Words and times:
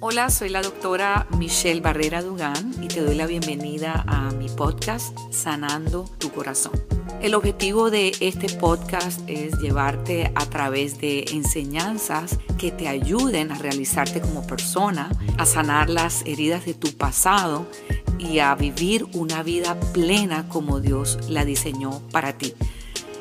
Hola, 0.00 0.30
soy 0.30 0.48
la 0.50 0.62
doctora 0.62 1.26
Michelle 1.36 1.80
Barrera 1.80 2.22
Dugán 2.22 2.74
y 2.80 2.88
te 2.88 3.00
doy 3.00 3.16
la 3.16 3.26
bienvenida 3.26 4.04
a 4.06 4.30
mi 4.30 4.48
podcast 4.48 5.16
Sanando 5.30 6.04
tu 6.18 6.30
Corazón. 6.30 6.97
El 7.20 7.34
objetivo 7.34 7.90
de 7.90 8.12
este 8.20 8.48
podcast 8.48 9.20
es 9.26 9.58
llevarte 9.58 10.30
a 10.36 10.46
través 10.46 11.00
de 11.00 11.24
enseñanzas 11.32 12.38
que 12.58 12.70
te 12.70 12.86
ayuden 12.86 13.50
a 13.50 13.58
realizarte 13.58 14.20
como 14.20 14.46
persona, 14.46 15.10
a 15.36 15.44
sanar 15.44 15.90
las 15.90 16.22
heridas 16.26 16.64
de 16.64 16.74
tu 16.74 16.96
pasado 16.96 17.66
y 18.20 18.38
a 18.38 18.54
vivir 18.54 19.04
una 19.14 19.42
vida 19.42 19.78
plena 19.92 20.48
como 20.48 20.78
Dios 20.78 21.18
la 21.28 21.44
diseñó 21.44 22.02
para 22.12 22.38
ti. 22.38 22.54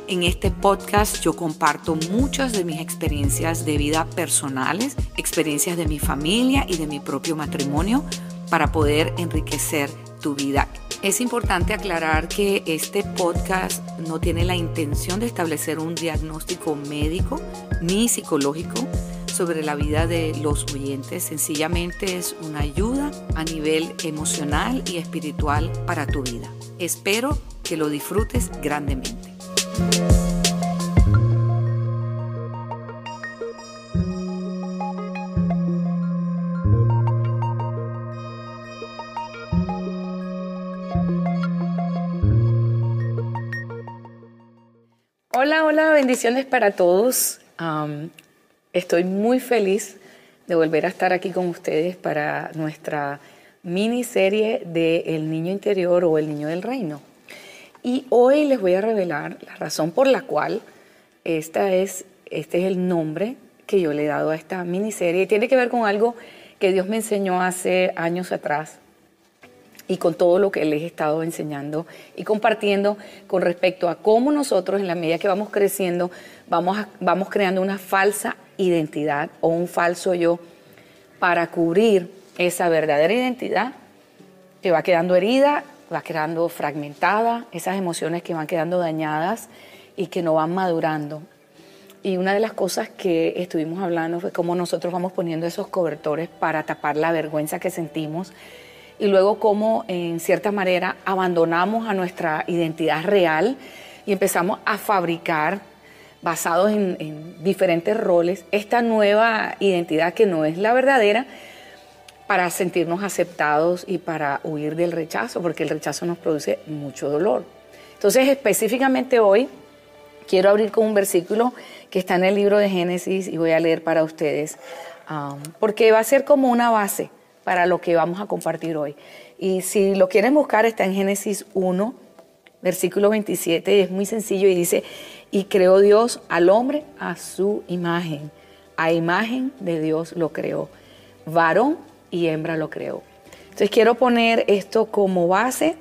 En 0.08 0.22
este 0.22 0.52
podcast 0.52 1.22
yo 1.22 1.36
comparto 1.36 1.98
muchas 2.12 2.54
de 2.54 2.64
mis 2.64 2.80
experiencias 2.80 3.66
de 3.66 3.80
vida 3.80 4.06
personales, 4.06 4.96
experiencias 5.18 5.76
de 5.76 5.88
mi 5.88 5.98
familia 5.98 6.68
y 6.70 6.78
de 6.78 6.86
mi 6.86 7.00
propio 7.00 7.36
matrimonio 7.36 8.06
para 8.52 8.72
poder 8.72 9.12
enriquecer 9.18 9.90
tu 10.22 10.36
vida. 10.36 10.68
Es 11.08 11.22
importante 11.22 11.74
aclarar 11.74 12.28
que 12.28 12.64
este 12.66 13.02
podcast 13.02 13.82
no 13.98 14.20
tiene 14.20 14.44
la 14.44 14.58
intención 14.58 15.22
de 15.22 15.26
establecer 15.26 15.80
un 15.80 15.96
diagnóstico 15.96 16.76
médico 16.76 17.42
ni 17.82 18.10
psicológico 18.10 18.86
sobre 19.34 19.64
la 19.64 19.76
vida 19.76 20.06
de 20.06 20.36
los 20.42 20.66
oyentes, 20.74 21.24
sencillamente 21.24 22.18
es 22.18 22.36
una 22.42 22.60
ayuda 22.60 23.10
a 23.36 23.46
nivel 23.46 23.96
emocional 24.04 24.84
y 24.86 24.98
espiritual 24.98 25.72
para 25.86 26.06
tu 26.06 26.24
vida. 26.24 26.52
Espero 26.78 27.38
que 27.64 27.78
lo 27.78 27.88
disfrutes 27.88 28.52
grandemente. 28.62 29.34
Hola, 45.40 45.66
hola, 45.66 45.92
bendiciones 45.92 46.48
para 46.48 46.72
todos. 46.72 47.40
estoy 48.74 49.04
muy 49.04 49.40
feliz 49.40 49.98
de 50.48 50.56
volver 50.56 50.88
a 50.88 50.90
estar 50.90 51.14
aquí 51.14 51.30
con 51.30 51.46
ustedes 51.46 51.96
para 51.96 52.50
nuestra 52.56 53.20
miniserie 53.62 54.64
de 54.66 55.04
El 55.06 55.30
Niño 55.30 55.52
Interior 55.52 56.04
o 56.06 56.18
El 56.18 56.28
Niño 56.28 56.48
del 56.48 56.64
Reino. 56.64 57.04
Y 57.84 58.08
hoy 58.10 58.46
les 58.46 58.60
voy 58.60 58.74
a 58.74 58.82
revelar 58.82 59.38
la 59.46 59.56
razón 59.58 59.92
por 59.92 60.08
la 60.08 60.24
cual 60.24 60.60
esta 61.24 61.72
es, 61.72 62.06
este 62.32 62.58
es 62.58 62.64
el 62.64 62.88
nombre 62.88 63.36
que 63.68 63.80
yo 63.80 63.94
le 63.94 64.06
he 64.06 64.08
dado 64.08 64.32
a 64.32 64.36
esta 64.36 64.64
miniserie. 64.64 65.28
Tiene 65.28 65.48
que 65.48 65.56
ver 65.56 65.70
con 65.70 65.86
algo 65.86 66.16
que 66.58 66.72
Dios 66.72 66.88
me 66.88 66.96
enseñó 66.96 67.44
hace 67.44 67.94
años 67.96 68.32
atrás 68.32 68.80
y 69.88 69.98
con 69.98 70.14
todo 70.14 70.40
lo 70.40 70.52
que 70.52 70.66
les 70.66 70.82
he 70.82 70.86
estado 70.86 71.24
enseñando 71.24 71.86
y 72.16 72.24
compartiendo 72.24 72.98
con 73.28 73.42
respecto 73.42 73.90
a 73.90 73.96
cómo 73.96 74.32
nosotros 74.32 74.82
en 74.82 74.88
la 74.88 74.96
medida 74.96 75.18
que 75.18 75.28
vamos 75.28 75.50
creciendo 75.50 76.12
vamos, 76.48 76.78
vamos 77.00 77.30
creando 77.30 77.62
una 77.62 77.78
falsa 77.78 78.36
identidad 78.58 79.30
o 79.42 79.48
un 79.48 79.68
falso 79.68 80.14
yo 80.14 80.40
para 81.20 81.48
cubrir 81.48 82.12
esa 82.38 82.70
verdadera 82.70 83.14
identidad 83.14 83.74
que 84.62 84.72
va 84.72 84.84
quedando 84.84 85.16
herida 85.16 85.64
va 85.94 86.02
quedando 86.02 86.50
fragmentada, 86.50 87.46
esas 87.52 87.78
emociones 87.78 88.24
que 88.24 88.34
van 88.34 88.48
quedando 88.48 88.78
dañadas 88.78 89.50
y 89.96 90.08
que 90.08 90.22
no 90.22 90.34
van 90.34 90.54
madurando. 90.54 91.22
Y 92.04 92.18
una 92.18 92.34
de 92.34 92.40
las 92.40 92.54
cosas 92.54 92.90
que 92.90 93.34
estuvimos 93.38 93.82
hablando 93.82 94.20
fue 94.20 94.32
cómo 94.32 94.56
nosotros 94.56 94.94
vamos 94.94 95.12
poniendo 95.14 95.48
esos 95.48 95.68
cobertores 95.68 96.30
para 96.30 96.64
tapar 96.64 96.96
la 96.96 97.12
vergüenza 97.12 97.60
que 97.60 97.70
sentimos 97.70 98.34
y 99.00 99.08
luego 99.08 99.40
cómo 99.40 99.86
en 99.88 100.20
cierta 100.20 100.52
manera 100.52 100.98
abandonamos 101.06 101.88
a 101.88 101.94
nuestra 101.94 102.44
identidad 102.48 103.04
real 103.04 103.58
y 104.06 104.12
empezamos 104.12 104.60
a 104.66 104.78
fabricar 104.78 105.60
basados 106.22 106.72
en, 106.72 106.98
en 107.00 107.44
diferentes 107.44 107.96
roles 107.96 108.46
esta 108.52 108.82
nueva 108.82 109.56
identidad 109.60 110.14
que 110.14 110.26
no 110.26 110.46
es 110.46 110.58
la 110.58 110.74
verdadera, 110.74 111.26
para 112.28 112.50
sentirnos 112.50 113.04
aceptados 113.04 113.86
y 113.88 114.00
para 114.00 114.42
huir 114.44 114.76
del 114.76 114.92
rechazo, 114.92 115.42
porque 115.42 115.64
el 115.64 115.70
rechazo 115.70 116.06
nos 116.06 116.18
produce 116.18 116.60
mucho 116.68 117.10
dolor. 117.10 117.46
Entonces, 117.94 118.28
específicamente 118.28 119.20
hoy, 119.20 119.48
quiero 120.28 120.50
abrir 120.50 120.72
con 120.72 120.86
un 120.86 120.94
versículo 120.94 121.54
que 121.90 122.00
está 122.00 122.16
en 122.16 122.26
el 122.26 122.36
libro 122.36 122.58
de 122.58 122.70
Génesis 122.70 123.28
y 123.28 123.38
voy 123.38 123.52
a 123.52 123.60
leer 123.60 123.82
para 123.82 124.04
ustedes, 124.04 124.58
um, 125.10 125.42
porque 125.60 125.92
va 125.94 126.00
a 126.00 126.04
ser 126.04 126.26
como 126.26 126.50
una 126.50 126.70
base 126.70 127.10
para 127.48 127.66
lo 127.66 127.80
que 127.80 127.96
vamos 127.96 128.20
a 128.20 128.26
compartir 128.26 128.76
hoy. 128.76 128.98
Y 129.40 129.62
si 129.62 129.96
lo 129.96 130.10
quieren 130.10 130.34
buscar, 130.34 130.66
está 130.66 130.84
en 130.84 130.94
Génesis 130.94 131.46
1, 131.54 131.94
versículo 132.62 133.10
27, 133.10 133.74
y 133.74 133.80
es 133.80 133.90
muy 133.90 134.06
sencillo 134.06 134.50
y 134.50 134.54
dice, 134.54 134.84
y 135.32 135.46
creó 135.46 135.80
Dios 135.80 136.20
al 136.28 136.50
hombre 136.50 136.84
a 137.00 137.16
su 137.16 137.64
imagen, 137.70 138.32
a 138.76 138.92
imagen 138.92 139.54
de 139.62 139.80
Dios 139.80 140.12
lo 140.18 140.34
creó, 140.34 140.68
varón 141.26 141.78
y 142.12 142.28
hembra 142.28 142.58
lo 142.58 142.70
creó. 142.70 143.02
Entonces 143.44 143.70
quiero 143.70 143.96
poner 143.96 144.44
esto 144.48 144.88
como 144.88 145.30
base 145.30 145.78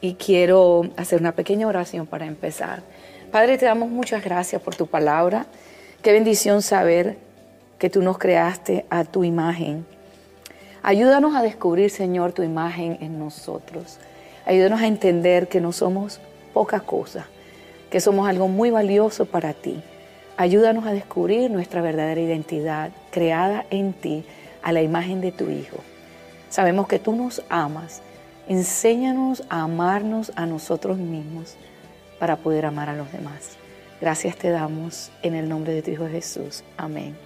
y 0.00 0.14
quiero 0.14 0.88
hacer 0.96 1.20
una 1.20 1.32
pequeña 1.32 1.66
oración 1.66 2.06
para 2.06 2.24
empezar. 2.24 2.82
Padre, 3.30 3.58
te 3.58 3.66
damos 3.66 3.90
muchas 3.90 4.24
gracias 4.24 4.62
por 4.62 4.74
tu 4.74 4.86
palabra. 4.86 5.44
Qué 6.00 6.12
bendición 6.12 6.62
saber 6.62 7.18
que 7.78 7.90
tú 7.90 8.00
nos 8.00 8.16
creaste 8.16 8.86
a 8.88 9.04
tu 9.04 9.24
imagen. 9.24 9.84
Ayúdanos 10.86 11.34
a 11.34 11.42
descubrir, 11.42 11.90
Señor, 11.90 12.30
tu 12.30 12.44
imagen 12.44 12.98
en 13.00 13.18
nosotros. 13.18 13.98
Ayúdanos 14.44 14.80
a 14.80 14.86
entender 14.86 15.48
que 15.48 15.60
no 15.60 15.72
somos 15.72 16.20
poca 16.54 16.78
cosa, 16.78 17.26
que 17.90 17.98
somos 17.98 18.28
algo 18.28 18.46
muy 18.46 18.70
valioso 18.70 19.26
para 19.26 19.52
ti. 19.52 19.82
Ayúdanos 20.36 20.86
a 20.86 20.92
descubrir 20.92 21.50
nuestra 21.50 21.82
verdadera 21.82 22.20
identidad 22.20 22.92
creada 23.10 23.66
en 23.70 23.94
ti 23.94 24.24
a 24.62 24.70
la 24.70 24.80
imagen 24.80 25.20
de 25.20 25.32
tu 25.32 25.50
Hijo. 25.50 25.78
Sabemos 26.50 26.86
que 26.86 27.00
tú 27.00 27.16
nos 27.16 27.42
amas. 27.48 28.00
Enséñanos 28.46 29.42
a 29.48 29.62
amarnos 29.62 30.30
a 30.36 30.46
nosotros 30.46 30.98
mismos 30.98 31.56
para 32.20 32.36
poder 32.36 32.64
amar 32.64 32.90
a 32.90 32.94
los 32.94 33.10
demás. 33.10 33.56
Gracias 34.00 34.36
te 34.36 34.50
damos 34.50 35.10
en 35.24 35.34
el 35.34 35.48
nombre 35.48 35.72
de 35.72 35.82
tu 35.82 35.90
Hijo 35.90 36.06
Jesús. 36.06 36.62
Amén. 36.76 37.16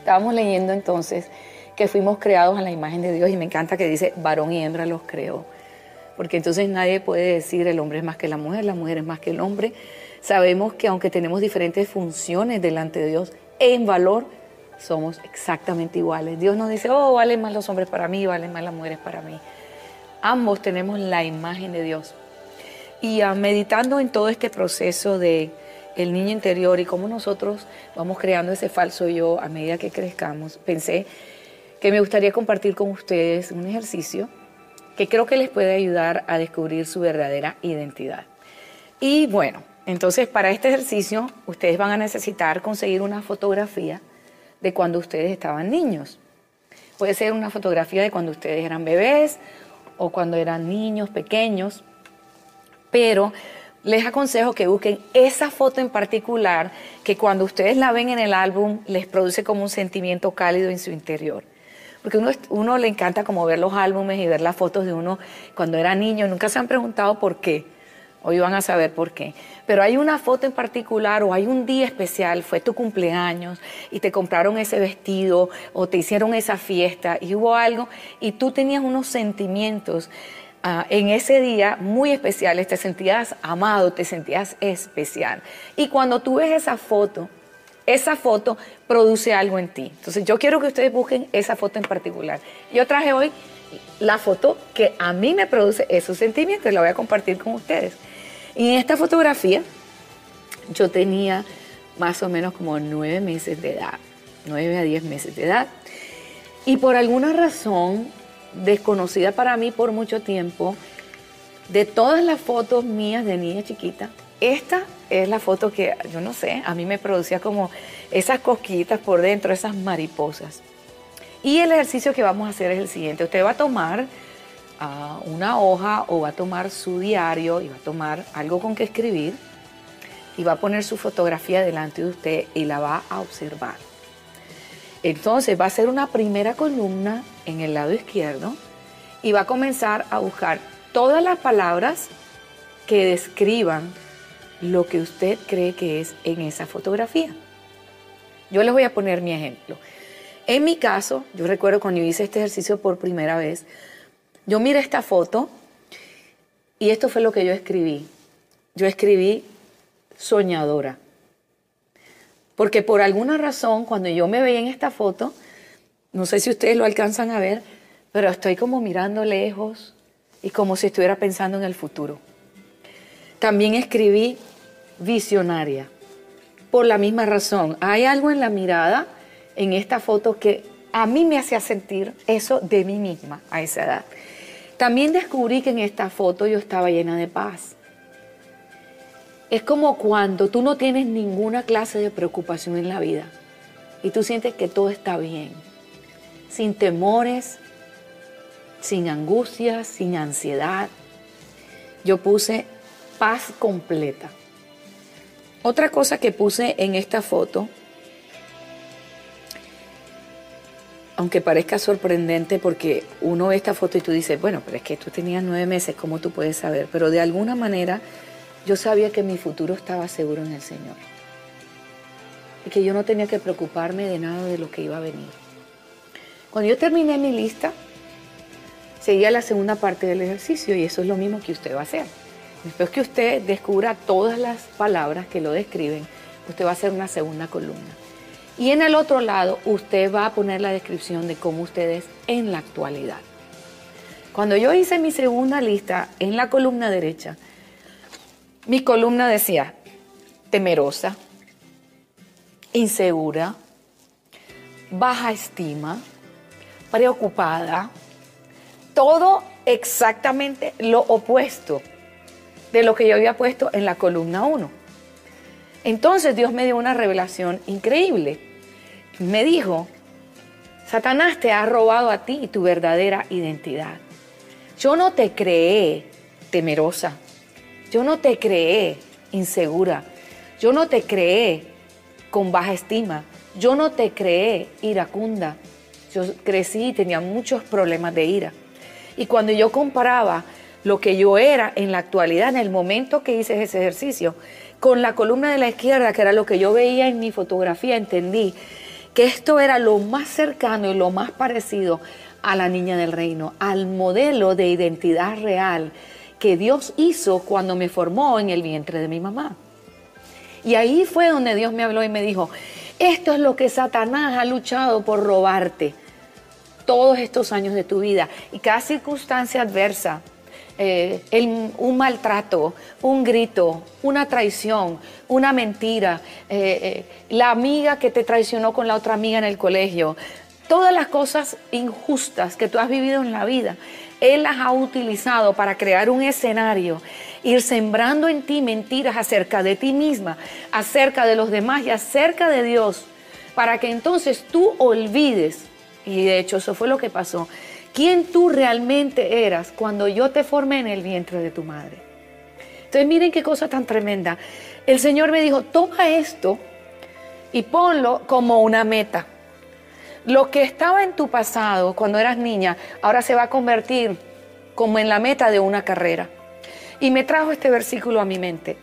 Estábamos 0.00 0.34
leyendo 0.34 0.74
entonces 0.74 1.30
que 1.76 1.88
fuimos 1.88 2.18
creados 2.18 2.58
a 2.58 2.62
la 2.62 2.70
imagen 2.70 3.02
de 3.02 3.12
Dios 3.12 3.30
y 3.30 3.36
me 3.36 3.44
encanta 3.44 3.76
que 3.76 3.88
dice 3.88 4.12
varón 4.16 4.52
y 4.52 4.62
hembra 4.62 4.86
los 4.86 5.02
creó. 5.02 5.44
Porque 6.16 6.36
entonces 6.36 6.68
nadie 6.68 7.00
puede 7.00 7.34
decir 7.34 7.66
el 7.66 7.80
hombre 7.80 7.98
es 7.98 8.04
más 8.04 8.16
que 8.16 8.28
la 8.28 8.36
mujer, 8.36 8.64
la 8.64 8.74
mujer 8.74 8.98
es 8.98 9.04
más 9.04 9.18
que 9.18 9.30
el 9.30 9.40
hombre. 9.40 9.72
Sabemos 10.20 10.74
que 10.74 10.88
aunque 10.88 11.10
tenemos 11.10 11.40
diferentes 11.40 11.88
funciones 11.88 12.60
delante 12.60 13.00
de 13.00 13.08
Dios 13.08 13.32
en 13.58 13.86
valor, 13.86 14.26
somos 14.78 15.20
exactamente 15.24 15.98
iguales. 15.98 16.38
Dios 16.38 16.56
nos 16.56 16.68
dice, 16.68 16.90
oh, 16.90 17.14
valen 17.14 17.40
más 17.40 17.52
los 17.52 17.68
hombres 17.68 17.88
para 17.88 18.08
mí, 18.08 18.26
valen 18.26 18.52
más 18.52 18.62
las 18.62 18.74
mujeres 18.74 18.98
para 18.98 19.22
mí. 19.22 19.38
Ambos 20.20 20.60
tenemos 20.60 20.98
la 20.98 21.24
imagen 21.24 21.72
de 21.72 21.82
Dios. 21.82 22.14
Y 23.00 23.22
ah, 23.22 23.34
meditando 23.34 23.98
en 23.98 24.10
todo 24.10 24.28
este 24.28 24.50
proceso 24.50 25.18
de 25.18 25.50
el 25.96 26.12
niño 26.12 26.30
interior 26.30 26.80
y 26.80 26.84
cómo 26.84 27.08
nosotros 27.08 27.66
vamos 27.94 28.18
creando 28.18 28.52
ese 28.52 28.68
falso 28.68 29.08
yo 29.08 29.40
a 29.40 29.48
medida 29.48 29.78
que 29.78 29.90
crezcamos, 29.90 30.58
pensé 30.58 31.06
que 31.82 31.90
me 31.90 31.98
gustaría 31.98 32.30
compartir 32.30 32.76
con 32.76 32.92
ustedes 32.92 33.50
un 33.50 33.66
ejercicio 33.66 34.28
que 34.96 35.08
creo 35.08 35.26
que 35.26 35.36
les 35.36 35.48
puede 35.48 35.74
ayudar 35.74 36.22
a 36.28 36.38
descubrir 36.38 36.86
su 36.86 37.00
verdadera 37.00 37.56
identidad. 37.60 38.24
Y 39.00 39.26
bueno, 39.26 39.64
entonces 39.84 40.28
para 40.28 40.52
este 40.52 40.68
ejercicio 40.68 41.28
ustedes 41.44 41.76
van 41.78 41.90
a 41.90 41.96
necesitar 41.96 42.62
conseguir 42.62 43.02
una 43.02 43.20
fotografía 43.20 44.00
de 44.60 44.72
cuando 44.72 45.00
ustedes 45.00 45.32
estaban 45.32 45.72
niños. 45.72 46.20
Puede 46.98 47.14
ser 47.14 47.32
una 47.32 47.50
fotografía 47.50 48.00
de 48.00 48.12
cuando 48.12 48.30
ustedes 48.30 48.64
eran 48.64 48.84
bebés 48.84 49.40
o 49.98 50.10
cuando 50.10 50.36
eran 50.36 50.68
niños 50.68 51.10
pequeños, 51.10 51.82
pero 52.92 53.32
les 53.82 54.06
aconsejo 54.06 54.52
que 54.52 54.68
busquen 54.68 55.00
esa 55.14 55.50
foto 55.50 55.80
en 55.80 55.90
particular 55.90 56.70
que 57.02 57.16
cuando 57.16 57.44
ustedes 57.44 57.76
la 57.76 57.90
ven 57.90 58.08
en 58.08 58.20
el 58.20 58.34
álbum 58.34 58.78
les 58.86 59.08
produce 59.08 59.42
como 59.42 59.64
un 59.64 59.68
sentimiento 59.68 60.30
cálido 60.30 60.70
en 60.70 60.78
su 60.78 60.92
interior. 60.92 61.42
Porque 62.02 62.18
uno, 62.18 62.30
uno 62.48 62.78
le 62.78 62.88
encanta 62.88 63.24
como 63.24 63.44
ver 63.46 63.58
los 63.58 63.72
álbumes 63.72 64.18
y 64.18 64.26
ver 64.26 64.40
las 64.40 64.56
fotos 64.56 64.84
de 64.84 64.92
uno 64.92 65.18
cuando 65.54 65.78
era 65.78 65.94
niño. 65.94 66.26
Nunca 66.28 66.48
se 66.48 66.58
han 66.58 66.68
preguntado 66.68 67.18
por 67.18 67.36
qué. 67.36 67.64
Hoy 68.24 68.38
van 68.38 68.54
a 68.54 68.62
saber 68.62 68.92
por 68.92 69.10
qué. 69.10 69.34
Pero 69.66 69.82
hay 69.82 69.96
una 69.96 70.18
foto 70.18 70.46
en 70.46 70.52
particular 70.52 71.24
o 71.24 71.34
hay 71.34 71.46
un 71.46 71.66
día 71.66 71.86
especial, 71.86 72.44
fue 72.44 72.60
tu 72.60 72.72
cumpleaños 72.72 73.60
y 73.90 73.98
te 73.98 74.12
compraron 74.12 74.58
ese 74.58 74.78
vestido 74.78 75.50
o 75.72 75.88
te 75.88 75.96
hicieron 75.96 76.32
esa 76.34 76.56
fiesta 76.56 77.18
y 77.20 77.34
hubo 77.34 77.56
algo 77.56 77.88
y 78.20 78.32
tú 78.32 78.52
tenías 78.52 78.82
unos 78.82 79.08
sentimientos 79.08 80.08
ah, 80.62 80.86
en 80.88 81.08
ese 81.08 81.40
día 81.40 81.76
muy 81.80 82.12
especiales, 82.12 82.68
te 82.68 82.76
sentías 82.76 83.34
amado, 83.42 83.92
te 83.92 84.04
sentías 84.04 84.56
especial. 84.60 85.42
Y 85.74 85.88
cuando 85.88 86.20
tú 86.20 86.36
ves 86.36 86.52
esa 86.52 86.76
foto, 86.76 87.28
esa 87.86 88.16
foto 88.16 88.56
produce 88.86 89.34
algo 89.34 89.58
en 89.58 89.68
ti. 89.68 89.92
Entonces 89.96 90.24
yo 90.24 90.38
quiero 90.38 90.60
que 90.60 90.68
ustedes 90.68 90.92
busquen 90.92 91.28
esa 91.32 91.56
foto 91.56 91.78
en 91.78 91.84
particular. 91.84 92.40
Yo 92.72 92.86
traje 92.86 93.12
hoy 93.12 93.30
la 94.00 94.18
foto 94.18 94.58
que 94.74 94.94
a 94.98 95.12
mí 95.12 95.34
me 95.34 95.46
produce 95.46 95.86
esos 95.88 96.18
sentimientos, 96.18 96.72
la 96.72 96.80
voy 96.80 96.90
a 96.90 96.94
compartir 96.94 97.38
con 97.38 97.54
ustedes. 97.54 97.94
Y 98.54 98.74
en 98.74 98.78
esta 98.78 98.96
fotografía 98.96 99.62
yo 100.72 100.90
tenía 100.90 101.44
más 101.98 102.22
o 102.22 102.28
menos 102.28 102.52
como 102.52 102.78
nueve 102.78 103.20
meses 103.20 103.60
de 103.62 103.72
edad, 103.72 103.94
nueve 104.46 104.76
a 104.78 104.82
diez 104.82 105.02
meses 105.02 105.36
de 105.36 105.44
edad. 105.44 105.66
Y 106.64 106.76
por 106.76 106.96
alguna 106.96 107.32
razón 107.32 108.08
desconocida 108.52 109.32
para 109.32 109.56
mí 109.56 109.70
por 109.70 109.92
mucho 109.92 110.20
tiempo, 110.20 110.76
de 111.68 111.84
todas 111.86 112.22
las 112.22 112.40
fotos 112.40 112.84
mías 112.84 113.24
de 113.24 113.36
niña 113.36 113.62
chiquita, 113.62 114.10
esta 114.42 114.82
es 115.08 115.28
la 115.28 115.38
foto 115.38 115.72
que, 115.72 115.94
yo 116.12 116.20
no 116.20 116.32
sé, 116.32 116.62
a 116.66 116.74
mí 116.74 116.84
me 116.84 116.98
producía 116.98 117.38
como 117.38 117.70
esas 118.10 118.40
cosquillitas 118.40 118.98
por 118.98 119.20
dentro, 119.20 119.52
esas 119.52 119.76
mariposas. 119.76 120.62
Y 121.44 121.58
el 121.58 121.70
ejercicio 121.70 122.12
que 122.12 122.22
vamos 122.22 122.48
a 122.48 122.50
hacer 122.50 122.72
es 122.72 122.78
el 122.78 122.88
siguiente. 122.88 123.24
Usted 123.24 123.44
va 123.44 123.50
a 123.50 123.56
tomar 123.56 124.06
una 125.26 125.60
hoja 125.60 126.04
o 126.08 126.20
va 126.20 126.30
a 126.30 126.32
tomar 126.32 126.70
su 126.70 126.98
diario 126.98 127.60
y 127.60 127.68
va 127.68 127.76
a 127.76 127.78
tomar 127.78 128.24
algo 128.34 128.58
con 128.58 128.74
que 128.74 128.82
escribir 128.82 129.34
y 130.36 130.42
va 130.42 130.52
a 130.52 130.56
poner 130.56 130.82
su 130.82 130.96
fotografía 130.96 131.62
delante 131.62 132.02
de 132.02 132.10
usted 132.10 132.44
y 132.52 132.64
la 132.64 132.80
va 132.80 133.02
a 133.08 133.20
observar. 133.20 133.76
Entonces 135.04 135.60
va 135.60 135.64
a 135.64 135.68
hacer 135.68 135.88
una 135.88 136.08
primera 136.08 136.54
columna 136.54 137.22
en 137.46 137.60
el 137.60 137.74
lado 137.74 137.92
izquierdo 137.92 138.56
y 139.22 139.30
va 139.30 139.42
a 139.42 139.46
comenzar 139.46 140.04
a 140.10 140.18
buscar 140.18 140.58
todas 140.92 141.22
las 141.22 141.38
palabras 141.38 142.08
que 142.88 143.04
describan 143.04 143.92
lo 144.62 144.86
que 144.86 145.00
usted 145.00 145.38
cree 145.46 145.74
que 145.74 146.00
es 146.00 146.14
en 146.24 146.40
esa 146.40 146.66
fotografía. 146.66 147.34
Yo 148.50 148.62
les 148.62 148.72
voy 148.72 148.84
a 148.84 148.94
poner 148.94 149.20
mi 149.20 149.32
ejemplo. 149.32 149.76
En 150.46 150.64
mi 150.64 150.76
caso, 150.76 151.24
yo 151.34 151.46
recuerdo 151.46 151.80
cuando 151.80 152.00
hice 152.00 152.24
este 152.24 152.38
ejercicio 152.38 152.80
por 152.80 152.98
primera 152.98 153.36
vez, 153.36 153.64
yo 154.46 154.60
miré 154.60 154.78
esta 154.78 155.02
foto 155.02 155.50
y 156.78 156.90
esto 156.90 157.08
fue 157.08 157.22
lo 157.22 157.32
que 157.32 157.44
yo 157.44 157.52
escribí. 157.52 158.06
Yo 158.74 158.86
escribí 158.86 159.44
soñadora. 160.16 160.98
Porque 162.54 162.82
por 162.82 163.00
alguna 163.00 163.38
razón, 163.38 163.84
cuando 163.84 164.08
yo 164.08 164.28
me 164.28 164.42
veía 164.42 164.60
en 164.60 164.68
esta 164.68 164.90
foto, 164.90 165.34
no 166.12 166.26
sé 166.26 166.40
si 166.40 166.50
ustedes 166.50 166.76
lo 166.76 166.84
alcanzan 166.84 167.30
a 167.30 167.40
ver, 167.40 167.62
pero 168.12 168.28
estoy 168.28 168.56
como 168.56 168.80
mirando 168.80 169.24
lejos 169.24 169.94
y 170.42 170.50
como 170.50 170.76
si 170.76 170.86
estuviera 170.88 171.16
pensando 171.16 171.58
en 171.58 171.64
el 171.64 171.74
futuro. 171.74 172.18
También 173.38 173.74
escribí 173.74 174.36
visionaria. 174.98 175.88
Por 176.70 176.86
la 176.86 176.98
misma 176.98 177.26
razón, 177.26 177.76
hay 177.80 178.04
algo 178.04 178.30
en 178.30 178.40
la 178.40 178.48
mirada 178.48 179.06
en 179.56 179.72
esta 179.72 180.00
foto 180.00 180.38
que 180.38 180.64
a 180.92 181.06
mí 181.06 181.24
me 181.24 181.38
hacía 181.38 181.60
sentir 181.60 182.14
eso 182.26 182.60
de 182.60 182.84
mí 182.84 182.98
misma 182.98 183.40
a 183.50 183.62
esa 183.62 183.84
edad. 183.84 184.04
También 184.76 185.12
descubrí 185.12 185.62
que 185.62 185.70
en 185.70 185.78
esta 185.78 186.10
foto 186.10 186.46
yo 186.46 186.58
estaba 186.58 186.90
llena 186.90 187.16
de 187.16 187.28
paz. 187.28 187.76
Es 189.50 189.62
como 189.62 189.96
cuando 189.96 190.48
tú 190.48 190.62
no 190.62 190.76
tienes 190.76 191.06
ninguna 191.06 191.62
clase 191.62 191.98
de 191.98 192.10
preocupación 192.10 192.76
en 192.78 192.88
la 192.88 193.00
vida 193.00 193.26
y 194.02 194.10
tú 194.10 194.22
sientes 194.22 194.54
que 194.54 194.68
todo 194.68 194.90
está 194.90 195.18
bien, 195.18 195.52
sin 196.48 196.74
temores, 196.74 197.58
sin 198.80 199.08
angustias, 199.08 199.86
sin 199.86 200.16
ansiedad. 200.16 200.88
Yo 202.04 202.18
puse 202.18 202.66
paz 203.18 203.52
completa. 203.58 204.30
Otra 205.62 205.90
cosa 205.90 206.18
que 206.18 206.32
puse 206.32 206.74
en 206.78 206.94
esta 206.94 207.22
foto 207.22 207.68
aunque 211.16 211.40
parezca 211.40 211.78
sorprendente 211.78 212.58
porque 212.58 213.04
uno 213.20 213.48
ve 213.48 213.56
esta 213.56 213.74
foto 213.74 213.96
y 213.96 214.00
tú 214.00 214.10
dices, 214.10 214.40
bueno, 214.40 214.60
pero 214.64 214.78
es 214.78 214.82
que 214.82 214.96
tú 214.96 215.10
tenías 215.10 215.42
nueve 215.44 215.66
meses, 215.66 215.94
¿cómo 215.94 216.18
tú 216.18 216.32
puedes 216.32 216.56
saber? 216.56 216.88
Pero 216.90 217.10
de 217.10 217.20
alguna 217.20 217.54
manera 217.54 218.00
yo 218.66 218.74
sabía 218.74 219.10
que 219.10 219.22
mi 219.22 219.36
futuro 219.38 219.74
estaba 219.74 220.08
seguro 220.08 220.42
en 220.42 220.52
el 220.52 220.62
Señor. 220.62 220.96
Y 222.66 222.70
que 222.70 222.82
yo 222.82 222.92
no 222.92 223.04
tenía 223.04 223.28
que 223.28 223.38
preocuparme 223.38 224.06
de 224.06 224.18
nada 224.18 224.44
de 224.44 224.58
lo 224.58 224.70
que 224.70 224.82
iba 224.82 224.96
a 224.96 225.00
venir. 225.00 225.28
Cuando 226.50 226.68
yo 226.68 226.76
terminé 226.76 227.18
mi 227.18 227.30
lista, 227.32 227.72
seguía 229.00 229.30
la 229.30 229.42
segunda 229.42 229.76
parte 229.76 230.06
del 230.06 230.22
ejercicio 230.22 230.74
y 230.74 230.84
eso 230.84 231.02
es 231.02 231.08
lo 231.08 231.16
mismo 231.16 231.40
que 231.40 231.52
usted 231.52 231.74
va 231.74 231.80
a 231.80 231.84
hacer. 231.84 232.06
Después 232.64 232.90
que 232.90 233.00
usted 233.00 233.42
descubra 233.42 233.94
todas 233.94 234.38
las 234.38 234.62
palabras 234.78 235.26
que 235.26 235.40
lo 235.40 235.50
describen, 235.50 236.06
usted 236.48 236.64
va 236.64 236.70
a 236.70 236.74
hacer 236.74 236.92
una 236.92 237.08
segunda 237.08 237.48
columna. 237.48 237.94
Y 238.56 238.70
en 238.70 238.82
el 238.82 238.94
otro 238.94 239.20
lado 239.20 239.58
usted 239.64 240.12
va 240.12 240.26
a 240.26 240.34
poner 240.34 240.60
la 240.60 240.70
descripción 240.70 241.26
de 241.26 241.34
cómo 241.34 241.62
usted 241.62 241.90
es 241.90 242.04
en 242.26 242.52
la 242.52 242.58
actualidad. 242.58 243.18
Cuando 244.32 244.56
yo 244.56 244.72
hice 244.72 244.98
mi 244.98 245.10
segunda 245.10 245.60
lista 245.60 246.08
en 246.18 246.36
la 246.36 246.50
columna 246.50 246.88
derecha, 246.90 247.36
mi 248.66 248.84
columna 248.84 249.28
decía 249.28 249.74
temerosa, 250.50 251.16
insegura, 252.72 253.56
baja 254.90 255.32
estima, 255.32 255.98
preocupada, 256.90 257.90
todo 258.94 259.42
exactamente 259.64 260.74
lo 260.78 261.00
opuesto 261.00 261.82
de 262.72 262.82
lo 262.82 262.94
que 262.94 263.06
yo 263.06 263.14
había 263.14 263.36
puesto 263.36 263.70
en 263.72 263.84
la 263.84 263.94
columna 263.94 264.44
1. 264.44 264.70
Entonces 265.84 266.36
Dios 266.36 266.52
me 266.52 266.64
dio 266.64 266.76
una 266.76 266.94
revelación 266.94 267.60
increíble 267.66 268.52
me 269.18 269.44
dijo, 269.44 269.88
Satanás 270.86 271.38
te 271.38 271.52
ha 271.52 271.64
robado 271.66 272.10
a 272.10 272.24
ti 272.24 272.48
tu 272.50 272.62
verdadera 272.62 273.26
identidad. 273.30 273.98
Yo 274.78 274.96
no 274.96 275.12
te 275.12 275.32
creé 275.32 276.06
temerosa, 276.50 277.16
yo 277.90 278.04
no 278.04 278.18
te 278.18 278.38
creé 278.38 278.96
insegura, 279.30 280.04
yo 280.60 280.72
no 280.72 280.88
te 280.88 281.02
creé 281.02 281.64
con 282.30 282.52
baja 282.52 282.72
estima, 282.72 283.24
yo 283.58 283.76
no 283.76 283.92
te 283.92 284.10
creé 284.10 284.68
iracunda. 284.82 285.56
Yo 286.14 286.24
crecí 286.44 286.88
y 286.88 286.92
tenía 286.92 287.20
muchos 287.20 287.62
problemas 287.62 288.14
de 288.14 288.26
ira. 288.26 288.52
Y 289.16 289.24
cuando 289.24 289.50
yo 289.50 289.72
comparaba 289.72 290.44
lo 290.84 291.00
que 291.00 291.16
yo 291.16 291.38
era 291.38 291.72
en 291.74 291.92
la 291.92 291.98
actualidad, 291.98 292.50
en 292.50 292.56
el 292.56 292.70
momento 292.70 293.22
que 293.22 293.36
hice 293.36 293.62
ese 293.62 293.78
ejercicio, 293.78 294.34
con 294.80 295.00
la 295.00 295.14
columna 295.14 295.52
de 295.52 295.58
la 295.58 295.68
izquierda, 295.68 296.12
que 296.12 296.22
era 296.22 296.32
lo 296.32 296.44
que 296.44 296.58
yo 296.58 296.72
veía 296.72 297.06
en 297.08 297.20
mi 297.20 297.30
fotografía, 297.30 297.96
entendí 297.96 298.54
que 299.14 299.24
esto 299.24 299.60
era 299.60 299.78
lo 299.78 299.98
más 299.98 300.28
cercano 300.28 300.90
y 300.90 300.94
lo 300.94 301.10
más 301.10 301.30
parecido 301.30 302.00
a 302.42 302.56
la 302.56 302.68
niña 302.68 302.96
del 302.96 303.12
reino, 303.12 303.54
al 303.60 303.86
modelo 303.86 304.54
de 304.54 304.68
identidad 304.68 305.40
real 305.40 305.92
que 306.38 306.56
Dios 306.56 306.94
hizo 306.96 307.38
cuando 307.40 307.76
me 307.76 307.88
formó 307.88 308.40
en 308.40 308.50
el 308.50 308.62
vientre 308.62 308.98
de 308.98 309.06
mi 309.06 309.20
mamá. 309.20 309.54
Y 310.64 310.74
ahí 310.74 311.04
fue 311.04 311.28
donde 311.28 311.54
Dios 311.54 311.72
me 311.72 311.84
habló 311.84 312.02
y 312.02 312.08
me 312.08 312.22
dijo, 312.22 312.50
esto 312.98 313.32
es 313.32 313.38
lo 313.38 313.54
que 313.54 313.68
Satanás 313.68 314.36
ha 314.36 314.44
luchado 314.44 315.02
por 315.02 315.22
robarte 315.22 315.94
todos 316.84 317.18
estos 317.18 317.52
años 317.52 317.74
de 317.74 317.84
tu 317.84 318.00
vida 318.00 318.28
y 318.50 318.58
cada 318.58 318.80
circunstancia 318.80 319.62
adversa 319.62 320.20
eh, 320.78 321.22
un 321.78 321.96
maltrato, 321.96 322.74
un 323.02 323.24
grito, 323.24 323.82
una 324.02 324.26
traición, 324.26 324.98
una 325.28 325.52
mentira, 325.52 326.20
eh, 326.48 326.78
eh, 326.82 327.04
la 327.28 327.50
amiga 327.50 327.98
que 327.98 328.10
te 328.10 328.24
traicionó 328.24 328.72
con 328.72 328.88
la 328.88 328.94
otra 328.94 329.14
amiga 329.14 329.38
en 329.38 329.44
el 329.44 329.58
colegio, 329.58 330.16
todas 330.68 330.92
las 330.92 331.08
cosas 331.08 331.56
injustas 331.70 332.56
que 332.56 332.68
tú 332.68 332.78
has 332.78 332.88
vivido 332.88 333.22
en 333.22 333.32
la 333.32 333.44
vida, 333.44 333.76
Él 334.20 334.44
las 334.44 334.58
ha 334.58 334.72
utilizado 334.72 335.52
para 335.52 335.76
crear 335.76 336.08
un 336.08 336.22
escenario, 336.22 337.02
ir 337.42 337.60
sembrando 337.62 338.28
en 338.28 338.42
ti 338.42 338.62
mentiras 338.62 339.16
acerca 339.16 339.62
de 339.62 339.76
ti 339.76 339.92
misma, 339.92 340.38
acerca 340.70 341.26
de 341.26 341.36
los 341.36 341.50
demás 341.50 341.82
y 341.82 341.90
acerca 341.90 342.48
de 342.48 342.62
Dios, 342.62 343.04
para 343.54 343.78
que 343.78 343.90
entonces 343.90 344.44
tú 344.50 344.74
olvides, 344.78 345.66
y 346.06 346.24
de 346.24 346.38
hecho 346.38 346.56
eso 346.56 346.74
fue 346.74 346.88
lo 346.88 346.98
que 346.98 347.10
pasó, 347.10 347.48
quién 347.92 348.24
tú 348.24 348.48
realmente 348.48 349.46
eras 349.46 349.72
cuando 349.74 350.08
yo 350.08 350.30
te 350.30 350.44
formé 350.44 350.80
en 350.80 350.86
el 350.86 351.02
vientre 351.02 351.38
de 351.38 351.50
tu 351.50 351.62
madre. 351.62 351.98
Entonces 352.84 353.06
miren 353.06 353.32
qué 353.32 353.42
cosa 353.42 353.68
tan 353.68 353.86
tremenda. 353.86 354.36
El 354.86 354.98
Señor 354.98 355.30
me 355.30 355.40
dijo, 355.40 355.62
toma 355.62 356.10
esto 356.10 356.58
y 357.52 357.62
ponlo 357.62 358.22
como 358.26 358.60
una 358.60 358.84
meta. 358.84 359.26
Lo 360.26 360.50
que 360.50 360.62
estaba 360.62 361.02
en 361.02 361.14
tu 361.14 361.28
pasado 361.28 361.94
cuando 361.94 362.18
eras 362.18 362.36
niña, 362.36 362.76
ahora 363.00 363.22
se 363.22 363.34
va 363.34 363.44
a 363.44 363.50
convertir 363.50 364.16
como 364.74 364.98
en 364.98 365.08
la 365.08 365.18
meta 365.18 365.50
de 365.50 365.60
una 365.60 365.84
carrera. 365.84 366.28
Y 367.00 367.10
me 367.10 367.24
trajo 367.24 367.52
este 367.52 367.70
versículo 367.70 368.20
a 368.20 368.24
mi 368.24 368.38
mente. 368.38 368.76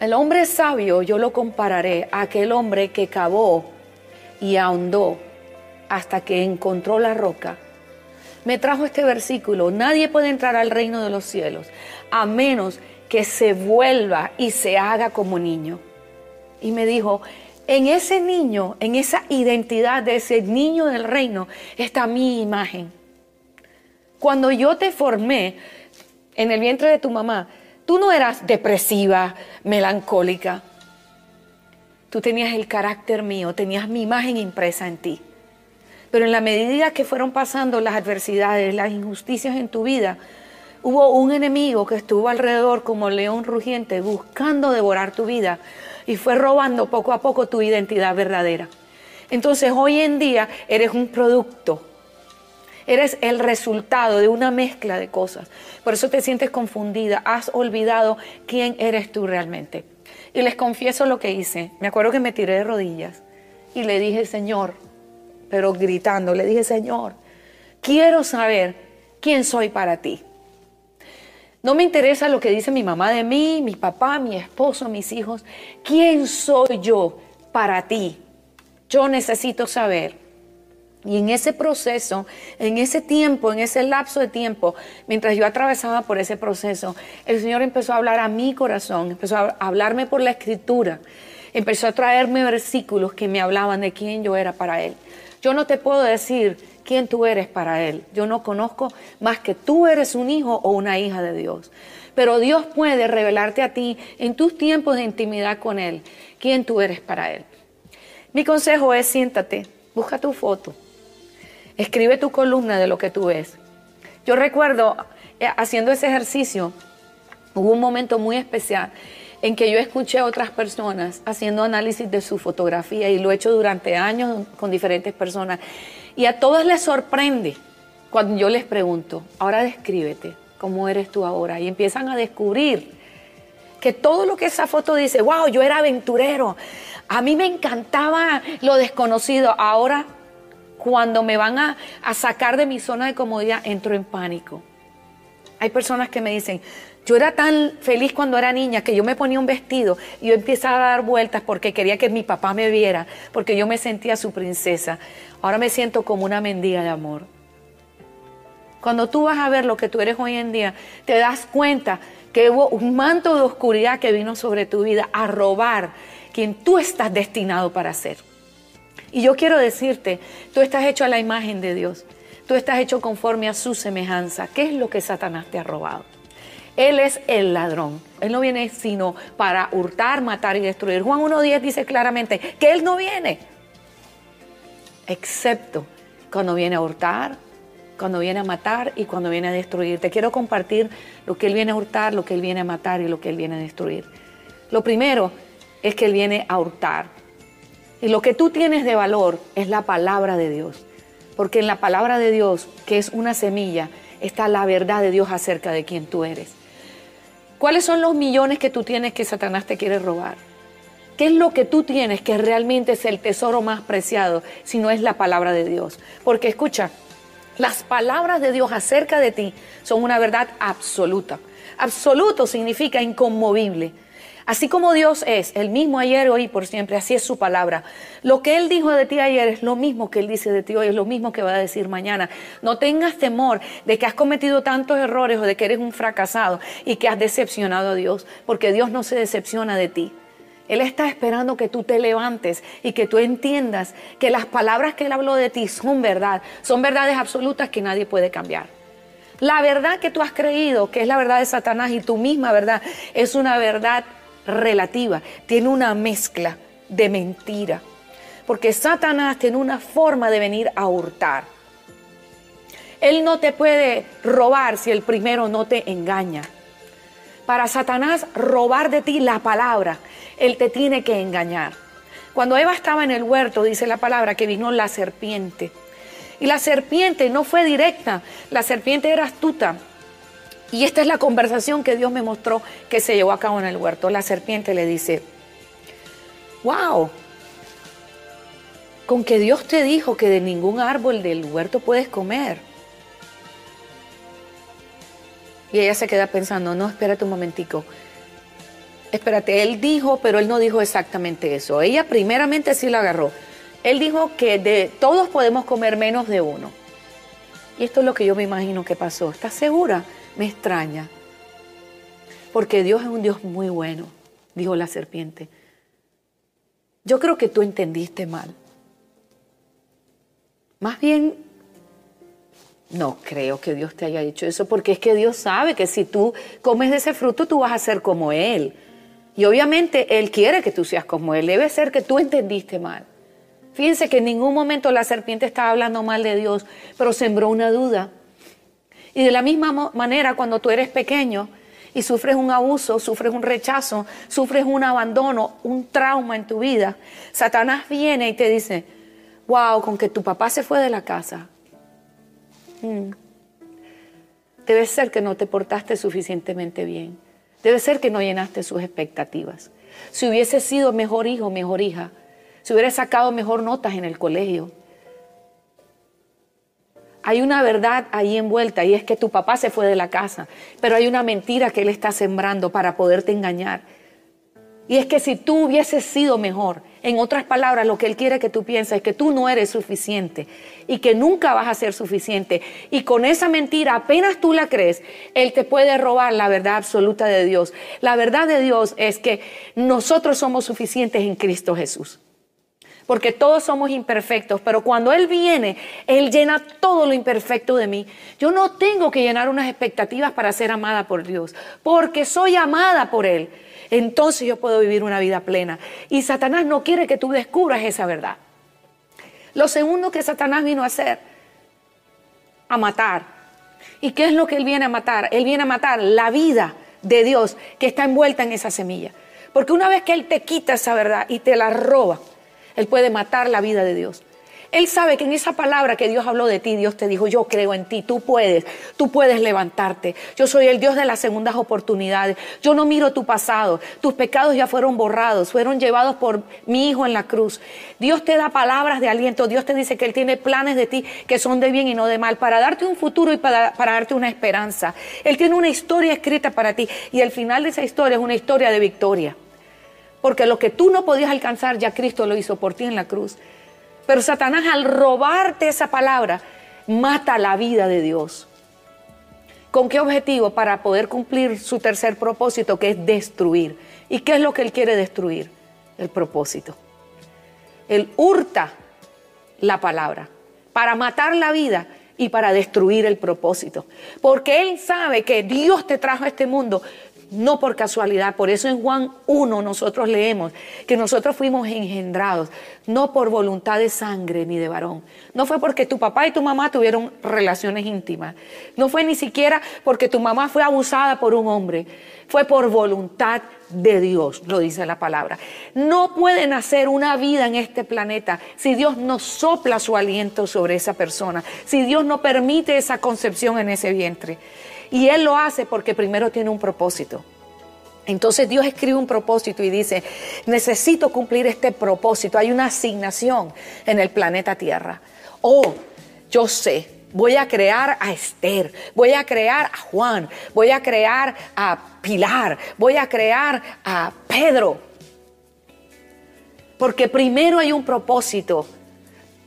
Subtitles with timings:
[0.00, 3.64] El hombre sabio yo lo compararé a aquel hombre que cavó
[4.40, 5.18] y ahondó
[5.88, 7.56] hasta que encontró la roca.
[8.44, 9.70] Me trajo este versículo.
[9.70, 11.66] Nadie puede entrar al reino de los cielos
[12.10, 15.78] a menos que se vuelva y se haga como niño.
[16.60, 17.22] Y me dijo,
[17.66, 22.92] en ese niño, en esa identidad de ese niño del reino, está mi imagen.
[24.18, 25.56] Cuando yo te formé
[26.34, 27.48] en el vientre de tu mamá,
[27.84, 30.62] tú no eras depresiva, melancólica.
[32.10, 35.20] Tú tenías el carácter mío, tenías mi imagen impresa en ti.
[36.14, 40.16] Pero en la medida que fueron pasando las adversidades, las injusticias en tu vida,
[40.84, 45.58] hubo un enemigo que estuvo alrededor como león rugiente buscando devorar tu vida
[46.06, 48.68] y fue robando poco a poco tu identidad verdadera.
[49.28, 51.82] Entonces hoy en día eres un producto,
[52.86, 55.48] eres el resultado de una mezcla de cosas.
[55.82, 59.84] Por eso te sientes confundida, has olvidado quién eres tú realmente.
[60.32, 61.72] Y les confieso lo que hice.
[61.80, 63.24] Me acuerdo que me tiré de rodillas
[63.74, 64.74] y le dije, Señor,
[65.54, 67.14] pero gritando, le dije, Señor,
[67.80, 68.74] quiero saber
[69.20, 70.20] quién soy para ti.
[71.62, 75.12] No me interesa lo que dice mi mamá de mí, mi papá, mi esposo, mis
[75.12, 75.44] hijos.
[75.84, 77.20] ¿Quién soy yo
[77.52, 78.18] para ti?
[78.88, 80.16] Yo necesito saber.
[81.04, 82.26] Y en ese proceso,
[82.58, 84.74] en ese tiempo, en ese lapso de tiempo,
[85.06, 86.96] mientras yo atravesaba por ese proceso,
[87.26, 90.98] el Señor empezó a hablar a mi corazón, empezó a hablarme por la escritura,
[91.52, 94.96] empezó a traerme versículos que me hablaban de quién yo era para Él.
[95.44, 98.06] Yo no te puedo decir quién tú eres para Él.
[98.14, 101.70] Yo no conozco más que tú eres un hijo o una hija de Dios.
[102.14, 106.00] Pero Dios puede revelarte a ti en tus tiempos de intimidad con Él,
[106.38, 107.44] quién tú eres para Él.
[108.32, 110.74] Mi consejo es siéntate, busca tu foto,
[111.76, 113.58] escribe tu columna de lo que tú ves.
[114.24, 114.96] Yo recuerdo
[115.40, 116.72] eh, haciendo ese ejercicio,
[117.52, 118.92] hubo un momento muy especial
[119.44, 123.34] en que yo escuché a otras personas haciendo análisis de su fotografía y lo he
[123.34, 125.60] hecho durante años con diferentes personas.
[126.16, 127.54] Y a todas les sorprende
[128.08, 131.60] cuando yo les pregunto, ahora descríbete, ¿cómo eres tú ahora?
[131.60, 132.92] Y empiezan a descubrir
[133.82, 136.56] que todo lo que esa foto dice, wow, yo era aventurero,
[137.06, 140.06] a mí me encantaba lo desconocido, ahora
[140.78, 144.62] cuando me van a, a sacar de mi zona de comodidad, entro en pánico.
[145.60, 146.62] Hay personas que me dicen,
[147.06, 150.34] yo era tan feliz cuando era niña que yo me ponía un vestido y yo
[150.34, 154.16] empezaba a dar vueltas porque quería que mi papá me viera, porque yo me sentía
[154.16, 154.98] su princesa.
[155.42, 157.26] Ahora me siento como una mendiga de amor.
[158.80, 162.00] Cuando tú vas a ver lo que tú eres hoy en día, te das cuenta
[162.32, 165.90] que hubo un manto de oscuridad que vino sobre tu vida a robar
[166.32, 168.16] quien tú estás destinado para ser.
[169.12, 170.20] Y yo quiero decirte,
[170.52, 172.04] tú estás hecho a la imagen de Dios.
[172.48, 174.48] Tú estás hecho conforme a su semejanza.
[174.48, 176.13] ¿Qué es lo que Satanás te ha robado?
[176.76, 178.00] Él es el ladrón.
[178.20, 181.02] Él no viene sino para hurtar, matar y destruir.
[181.02, 183.38] Juan 1.10 dice claramente que Él no viene
[185.06, 185.86] excepto
[186.32, 187.36] cuando viene a hurtar,
[187.98, 190.00] cuando viene a matar y cuando viene a destruir.
[190.00, 190.90] Te quiero compartir
[191.26, 193.28] lo que Él viene a hurtar, lo que Él viene a matar y lo que
[193.28, 194.04] Él viene a destruir.
[194.70, 195.30] Lo primero
[195.82, 197.06] es que Él viene a hurtar.
[198.00, 200.84] Y lo que tú tienes de valor es la palabra de Dios.
[201.36, 203.88] Porque en la palabra de Dios, que es una semilla,
[204.20, 206.52] está la verdad de Dios acerca de quién tú eres.
[207.58, 210.36] ¿Cuáles son los millones que tú tienes que Satanás te quiere robar?
[211.16, 214.90] ¿Qué es lo que tú tienes que realmente es el tesoro más preciado si no
[214.90, 216.00] es la palabra de Dios?
[216.24, 216.90] Porque escucha,
[217.56, 221.38] las palabras de Dios acerca de ti son una verdad absoluta.
[221.78, 223.92] Absoluto significa inconmovible.
[224.46, 227.82] Así como Dios es el mismo ayer, hoy y por siempre, así es su palabra.
[228.22, 230.76] Lo que Él dijo de ti ayer es lo mismo que Él dice de ti
[230.76, 232.28] hoy, es lo mismo que va a decir mañana.
[232.60, 236.60] No tengas temor de que has cometido tantos errores o de que eres un fracasado
[236.84, 240.12] y que has decepcionado a Dios, porque Dios no se decepciona de ti.
[240.68, 245.06] Él está esperando que tú te levantes y que tú entiendas que las palabras que
[245.06, 248.66] Él habló de ti son verdad, son verdades absolutas que nadie puede cambiar.
[249.40, 252.52] La verdad que tú has creído, que es la verdad de Satanás y tu misma
[252.52, 252.82] verdad,
[253.14, 254.04] es una verdad
[254.46, 256.56] relativa, tiene una mezcla
[256.88, 257.80] de mentira.
[258.46, 261.44] Porque Satanás tiene una forma de venir a hurtar.
[263.00, 266.42] Él no te puede robar si el primero no te engaña.
[267.46, 269.98] Para Satanás robar de ti la palabra
[270.38, 271.72] él te tiene que engañar.
[272.32, 275.70] Cuando Eva estaba en el huerto, dice la palabra, que vino la serpiente.
[276.40, 279.76] Y la serpiente no fue directa, la serpiente era astuta.
[280.74, 283.64] Y esta es la conversación que Dios me mostró que se llevó a cabo en
[283.64, 284.10] el huerto.
[284.10, 285.22] La serpiente le dice,
[286.64, 287.10] wow,
[289.06, 292.58] con que Dios te dijo que de ningún árbol del huerto puedes comer.
[295.72, 297.84] Y ella se queda pensando, no, espérate un momentico.
[299.12, 301.82] Espérate, él dijo, pero él no dijo exactamente eso.
[301.82, 303.30] Ella primeramente sí la agarró.
[303.84, 306.72] Él dijo que de todos podemos comer menos de uno.
[307.78, 309.30] Y esto es lo que yo me imagino que pasó.
[309.30, 310.02] ¿Estás segura?
[310.36, 311.08] Me extraña.
[312.52, 314.06] Porque Dios es un Dios muy bueno,
[314.54, 315.48] dijo la serpiente.
[317.04, 318.54] Yo creo que tú entendiste mal.
[320.80, 321.34] Más bien,
[322.90, 326.04] no creo que Dios te haya dicho eso, porque es que Dios sabe que si
[326.04, 328.74] tú comes de ese fruto, tú vas a ser como Él.
[329.36, 331.46] Y obviamente Él quiere que tú seas como Él.
[331.46, 333.04] Debe ser que tú entendiste mal.
[333.72, 336.64] Fíjense que en ningún momento la serpiente estaba hablando mal de Dios,
[336.96, 338.10] pero sembró una duda.
[339.14, 341.48] Y de la misma manera, cuando tú eres pequeño
[341.94, 346.96] y sufres un abuso, sufres un rechazo, sufres un abandono, un trauma en tu vida,
[347.32, 348.84] Satanás viene y te dice,
[349.46, 351.48] wow, con que tu papá se fue de la casa.
[352.82, 353.12] Hmm.
[354.66, 357.18] Debe ser que no te portaste suficientemente bien.
[357.62, 359.70] Debe ser que no llenaste sus expectativas.
[360.10, 362.10] Si hubiese sido mejor hijo, mejor hija,
[362.62, 364.72] si hubiera sacado mejor notas en el colegio.
[367.26, 370.46] Hay una verdad ahí envuelta y es que tu papá se fue de la casa,
[370.82, 373.80] pero hay una mentira que él está sembrando para poderte engañar.
[374.86, 378.38] Y es que si tú hubieses sido mejor, en otras palabras, lo que Él quiere
[378.38, 380.46] que tú pienses es que tú no eres suficiente
[380.86, 382.60] y que nunca vas a ser suficiente.
[382.90, 385.02] Y con esa mentira, apenas tú la crees,
[385.32, 387.72] Él te puede robar la verdad absoluta de Dios.
[388.02, 389.40] La verdad de Dios es que
[389.74, 392.20] nosotros somos suficientes en Cristo Jesús
[393.06, 398.06] porque todos somos imperfectos, pero cuando Él viene, Él llena todo lo imperfecto de mí.
[398.38, 403.10] Yo no tengo que llenar unas expectativas para ser amada por Dios, porque soy amada
[403.10, 403.50] por Él.
[403.90, 405.78] Entonces yo puedo vivir una vida plena.
[406.08, 408.36] Y Satanás no quiere que tú descubras esa verdad.
[409.54, 411.18] Lo segundo que Satanás vino a hacer,
[412.68, 413.22] a matar.
[414.00, 415.28] ¿Y qué es lo que Él viene a matar?
[415.30, 419.12] Él viene a matar la vida de Dios que está envuelta en esa semilla.
[419.52, 422.18] Porque una vez que Él te quita esa verdad y te la roba,
[422.76, 424.22] él puede matar la vida de Dios.
[424.74, 427.44] Él sabe que en esa palabra que Dios habló de ti, Dios te dijo, yo
[427.44, 430.16] creo en ti, tú puedes, tú puedes levantarte.
[430.34, 432.36] Yo soy el Dios de las segundas oportunidades.
[432.60, 437.06] Yo no miro tu pasado, tus pecados ya fueron borrados, fueron llevados por mi Hijo
[437.06, 437.60] en la cruz.
[438.00, 441.04] Dios te da palabras de aliento, Dios te dice que Él tiene planes de ti
[441.28, 443.92] que son de bien y no de mal, para darte un futuro y para, para
[443.92, 444.92] darte una esperanza.
[445.22, 448.34] Él tiene una historia escrita para ti y el final de esa historia es una
[448.34, 449.36] historia de victoria.
[450.24, 453.04] Porque lo que tú no podías alcanzar, ya Cristo lo hizo por ti en la
[453.04, 453.36] cruz.
[454.06, 456.40] Pero Satanás al robarte esa palabra,
[456.86, 458.46] mata la vida de Dios.
[459.70, 460.48] ¿Con qué objetivo?
[460.48, 463.76] Para poder cumplir su tercer propósito, que es destruir.
[464.08, 465.50] ¿Y qué es lo que él quiere destruir?
[465.98, 466.74] El propósito.
[467.86, 468.72] Él hurta
[469.60, 470.30] la palabra
[470.72, 473.84] para matar la vida y para destruir el propósito.
[474.22, 476.80] Porque Él sabe que Dios te trajo a este mundo
[477.34, 478.36] no por casualidad.
[478.36, 480.52] Por eso en Juan 1 nosotros leemos
[480.86, 482.48] que nosotros fuimos engendrados,
[482.86, 485.02] no por voluntad de sangre ni de varón.
[485.34, 488.34] No fue porque tu papá y tu mamá tuvieron relaciones íntimas.
[488.76, 491.86] No fue ni siquiera porque tu mamá fue abusada por un hombre.
[492.28, 495.38] Fue por voluntad de Dios, lo dice la palabra.
[495.74, 500.76] No puede nacer una vida en este planeta si Dios no sopla su aliento sobre
[500.76, 504.38] esa persona, si Dios no permite esa concepción en ese vientre.
[504.90, 507.24] Y Él lo hace porque primero tiene un propósito.
[508.06, 510.02] Entonces Dios escribe un propósito y dice,
[510.46, 512.38] necesito cumplir este propósito.
[512.38, 513.52] Hay una asignación
[513.86, 515.00] en el planeta Tierra.
[515.40, 515.74] Oh,
[516.30, 521.34] yo sé, voy a crear a Esther, voy a crear a Juan, voy a crear
[521.56, 524.78] a Pilar, voy a crear a Pedro.
[526.78, 528.66] Porque primero hay un propósito.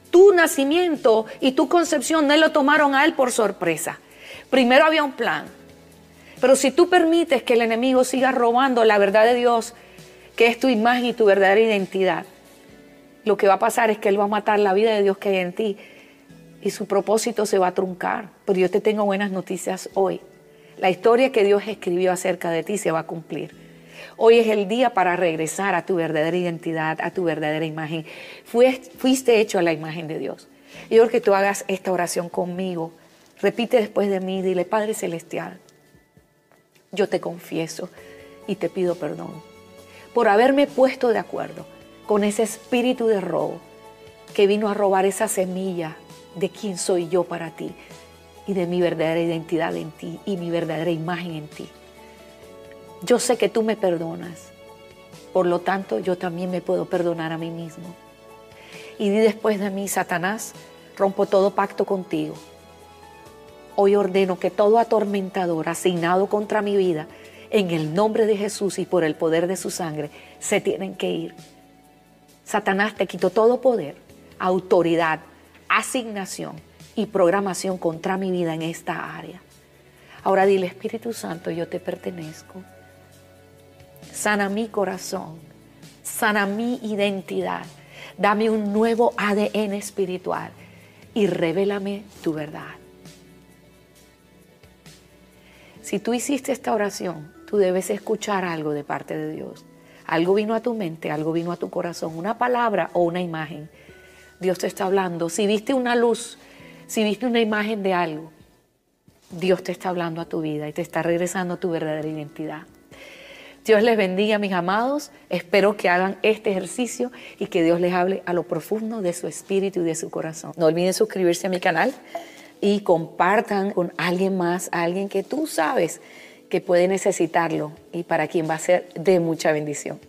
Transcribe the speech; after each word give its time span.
Tu 0.09 0.33
nacimiento 0.33 1.25
y 1.41 1.51
tu 1.51 1.67
concepción 1.67 2.25
no 2.25 2.35
lo 2.37 2.51
tomaron 2.51 2.95
a 2.95 3.05
él 3.05 3.13
por 3.13 3.31
sorpresa. 3.31 3.99
Primero 4.49 4.85
había 4.85 5.03
un 5.03 5.11
plan. 5.11 5.45
Pero 6.39 6.55
si 6.55 6.71
tú 6.71 6.89
permites 6.89 7.43
que 7.43 7.53
el 7.53 7.61
enemigo 7.61 8.03
siga 8.03 8.31
robando 8.31 8.83
la 8.85 8.97
verdad 8.97 9.25
de 9.25 9.33
Dios, 9.33 9.73
que 10.35 10.47
es 10.47 10.59
tu 10.59 10.69
imagen 10.69 11.05
y 11.05 11.13
tu 11.13 11.25
verdadera 11.25 11.59
identidad, 11.59 12.25
lo 13.25 13.37
que 13.37 13.47
va 13.47 13.55
a 13.55 13.59
pasar 13.59 13.89
es 13.89 13.97
que 13.97 14.09
Él 14.09 14.19
va 14.19 14.25
a 14.25 14.27
matar 14.27 14.59
la 14.59 14.73
vida 14.73 14.93
de 14.93 15.03
Dios 15.03 15.17
que 15.17 15.29
hay 15.29 15.37
en 15.37 15.53
ti 15.53 15.77
y 16.61 16.69
su 16.69 16.85
propósito 16.85 17.45
se 17.45 17.57
va 17.57 17.67
a 17.67 17.73
truncar. 17.73 18.29
Pero 18.45 18.59
yo 18.59 18.69
te 18.69 18.81
tengo 18.81 19.03
buenas 19.03 19.31
noticias 19.31 19.89
hoy. 19.95 20.21
La 20.77 20.89
historia 20.89 21.31
que 21.31 21.43
Dios 21.43 21.63
escribió 21.67 22.11
acerca 22.11 22.51
de 22.51 22.63
ti 22.63 22.77
se 22.77 22.91
va 22.91 22.99
a 22.99 23.07
cumplir. 23.07 23.55
Hoy 24.15 24.39
es 24.39 24.47
el 24.47 24.67
día 24.67 24.93
para 24.93 25.15
regresar 25.15 25.75
a 25.75 25.85
tu 25.85 25.95
verdadera 25.95 26.37
identidad, 26.37 26.99
a 27.01 27.11
tu 27.11 27.23
verdadera 27.23 27.65
imagen. 27.65 28.05
Fuiste 28.45 29.39
hecho 29.39 29.59
a 29.59 29.63
la 29.63 29.73
imagen 29.73 30.07
de 30.07 30.19
Dios. 30.19 30.47
Yo 30.83 30.89
quiero 30.89 31.09
que 31.09 31.21
tú 31.21 31.33
hagas 31.33 31.65
esta 31.67 31.91
oración 31.91 32.29
conmigo 32.29 32.93
Repite 33.41 33.77
después 33.77 34.09
de 34.09 34.19
mí, 34.19 34.41
dile, 34.41 34.65
Padre 34.65 34.95
Celestial, 34.95 35.59
yo 36.91 37.07
te 37.07 37.19
confieso 37.19 37.89
y 38.47 38.55
te 38.55 38.69
pido 38.69 38.95
perdón 38.95 39.31
por 40.13 40.27
haberme 40.27 40.65
puesto 40.65 41.09
de 41.09 41.19
acuerdo 41.19 41.65
con 42.07 42.23
ese 42.23 42.41
espíritu 42.41 43.05
de 43.05 43.21
robo 43.21 43.59
que 44.33 44.47
vino 44.47 44.69
a 44.69 44.73
robar 44.73 45.05
esa 45.05 45.27
semilla 45.27 45.97
de 46.35 46.49
quién 46.49 46.79
soy 46.79 47.09
yo 47.09 47.25
para 47.25 47.51
ti 47.51 47.75
y 48.47 48.53
de 48.53 48.65
mi 48.65 48.81
verdadera 48.81 49.19
identidad 49.19 49.75
en 49.75 49.91
ti 49.91 50.19
y 50.25 50.37
mi 50.37 50.49
verdadera 50.49 50.89
imagen 50.89 51.33
en 51.33 51.47
ti. 51.47 51.69
Yo 53.03 53.19
sé 53.19 53.37
que 53.37 53.49
tú 53.49 53.61
me 53.61 53.75
perdonas, 53.75 54.49
por 55.33 55.45
lo 55.45 55.59
tanto 55.59 55.99
yo 55.99 56.17
también 56.17 56.49
me 56.49 56.61
puedo 56.61 56.85
perdonar 56.85 57.31
a 57.31 57.37
mí 57.37 57.51
mismo. 57.51 57.93
Y 58.97 59.09
di 59.09 59.17
después 59.17 59.59
de 59.59 59.69
mí, 59.69 59.87
Satanás, 59.87 60.53
rompo 60.97 61.27
todo 61.27 61.51
pacto 61.51 61.85
contigo 61.85 62.33
hoy 63.77 63.95
ordeno 63.95 64.39
que 64.39 64.49
todo 64.49 64.79
atormentador 64.79 65.69
asignado 65.69 66.27
contra 66.27 66.63
mi 66.63 66.75
vida, 66.75 67.07
en 67.51 67.69
el 67.69 67.93
nombre 67.93 68.25
de 68.25 68.35
Jesús 68.35 68.79
y 68.79 68.85
por 68.85 69.03
el 69.03 69.13
poder 69.13 69.45
de 69.45 69.55
su 69.55 69.69
sangre, 69.69 70.09
se 70.39 70.59
tienen 70.59 70.95
que 70.95 71.11
ir. 71.11 71.35
Satanás 72.43 72.95
te 72.95 73.05
quitó 73.05 73.29
todo 73.29 73.61
poder, 73.61 73.95
autoridad, 74.39 75.19
asignación 75.69 76.55
y 76.95 77.05
programación 77.05 77.77
contra 77.77 78.17
mi 78.17 78.31
vida 78.31 78.55
en 78.55 78.63
esta 78.63 79.15
área. 79.15 79.39
Ahora 80.23 80.47
dile, 80.47 80.65
Espíritu 80.65 81.13
Santo, 81.13 81.51
yo 81.51 81.67
te 81.67 81.79
pertenezco. 81.79 82.63
Sana 84.11 84.49
mi 84.49 84.69
corazón, 84.69 85.37
sana 86.01 86.47
mi 86.47 86.79
identidad, 86.81 87.63
dame 88.17 88.49
un 88.49 88.73
nuevo 88.73 89.13
ADN 89.17 89.73
espiritual 89.73 90.49
y 91.13 91.27
revélame 91.27 92.03
tu 92.23 92.33
verdad. 92.33 92.86
Si 95.87 95.99
tú 95.99 96.13
hiciste 96.13 96.51
esta 96.51 96.73
oración, 96.73 97.31
tú 97.45 97.55
debes 97.55 97.89
escuchar 97.89 98.43
algo 98.43 98.71
de 98.71 98.83
parte 98.83 99.15
de 99.15 99.31
Dios. 99.31 99.63
Algo 100.05 100.33
vino 100.33 100.53
a 100.53 100.59
tu 100.59 100.73
mente, 100.73 101.11
algo 101.11 101.31
vino 101.31 101.53
a 101.53 101.55
tu 101.55 101.69
corazón, 101.69 102.17
una 102.17 102.37
palabra 102.37 102.89
o 102.91 103.03
una 103.03 103.21
imagen. 103.21 103.69
Dios 104.41 104.57
te 104.57 104.67
está 104.67 104.83
hablando. 104.83 105.29
Si 105.29 105.47
viste 105.47 105.73
una 105.73 105.95
luz, 105.95 106.39
si 106.87 107.05
viste 107.05 107.25
una 107.25 107.39
imagen 107.39 107.83
de 107.83 107.93
algo, 107.93 108.33
Dios 109.31 109.63
te 109.63 109.71
está 109.71 109.87
hablando 109.87 110.19
a 110.19 110.25
tu 110.25 110.41
vida 110.41 110.67
y 110.67 110.73
te 110.73 110.81
está 110.81 111.03
regresando 111.03 111.53
a 111.53 111.57
tu 111.57 111.69
verdadera 111.69 112.05
identidad. 112.05 112.63
Dios 113.63 113.81
les 113.81 113.95
bendiga, 113.95 114.39
mis 114.39 114.51
amados. 114.51 115.11
Espero 115.29 115.77
que 115.77 115.87
hagan 115.87 116.17
este 116.21 116.51
ejercicio 116.51 117.13
y 117.39 117.47
que 117.47 117.63
Dios 117.63 117.79
les 117.79 117.93
hable 117.93 118.23
a 118.25 118.33
lo 118.33 118.43
profundo 118.43 119.01
de 119.01 119.13
su 119.13 119.25
espíritu 119.25 119.79
y 119.79 119.85
de 119.85 119.95
su 119.95 120.09
corazón. 120.09 120.51
No 120.57 120.65
olviden 120.65 120.93
suscribirse 120.93 121.47
a 121.47 121.49
mi 121.49 121.61
canal 121.61 121.93
y 122.61 122.81
compartan 122.81 123.71
con 123.71 123.93
alguien 123.97 124.37
más, 124.37 124.69
alguien 124.71 125.09
que 125.09 125.23
tú 125.23 125.47
sabes 125.47 126.01
que 126.49 126.61
puede 126.61 126.87
necesitarlo 126.87 127.71
y 127.91 128.03
para 128.03 128.27
quien 128.27 128.49
va 128.49 128.55
a 128.55 128.59
ser 128.59 128.87
de 128.93 129.19
mucha 129.19 129.51
bendición. 129.51 129.99